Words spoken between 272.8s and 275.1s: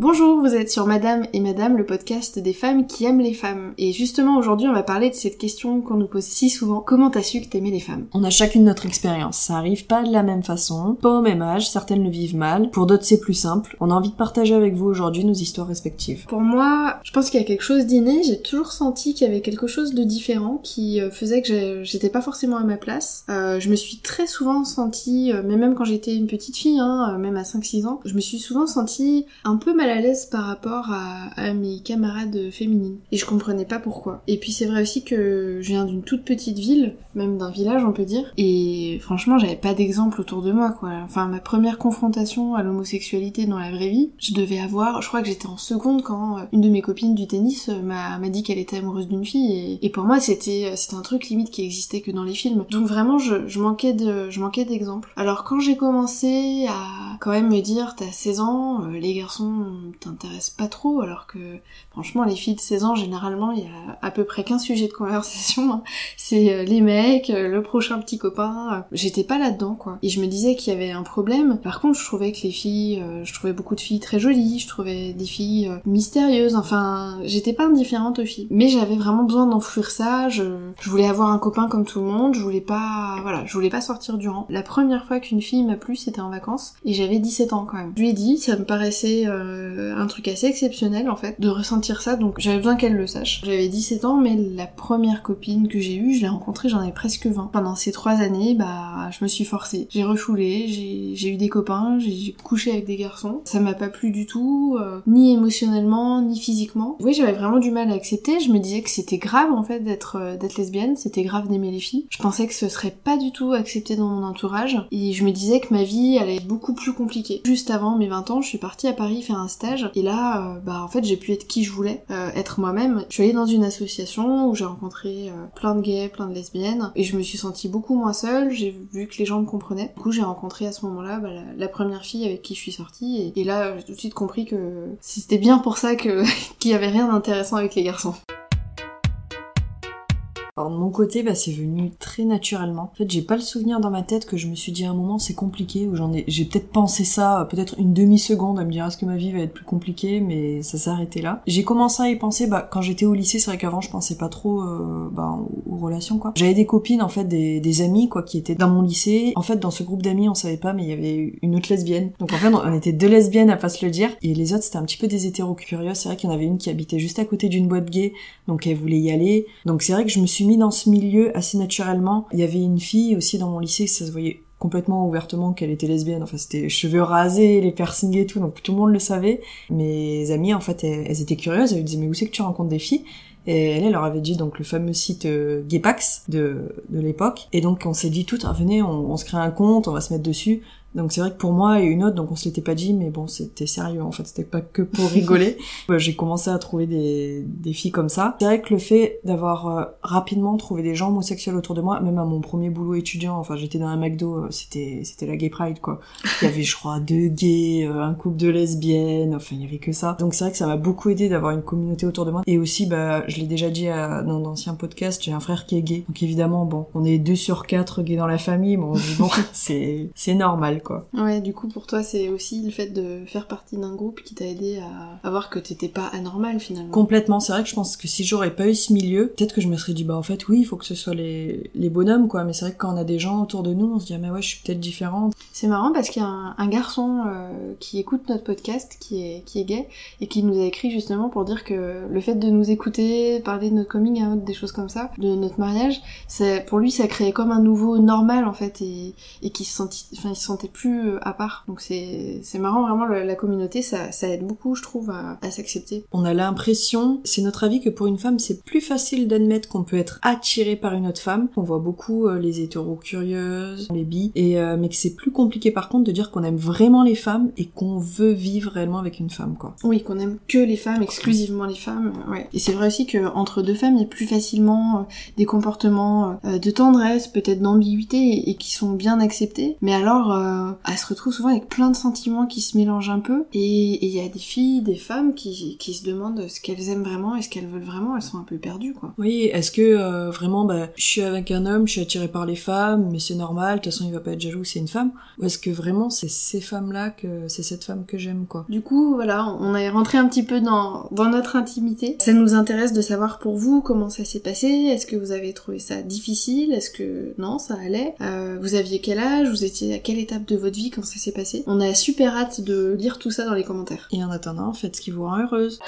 aussi que entre deux femmes, il y a plus facilement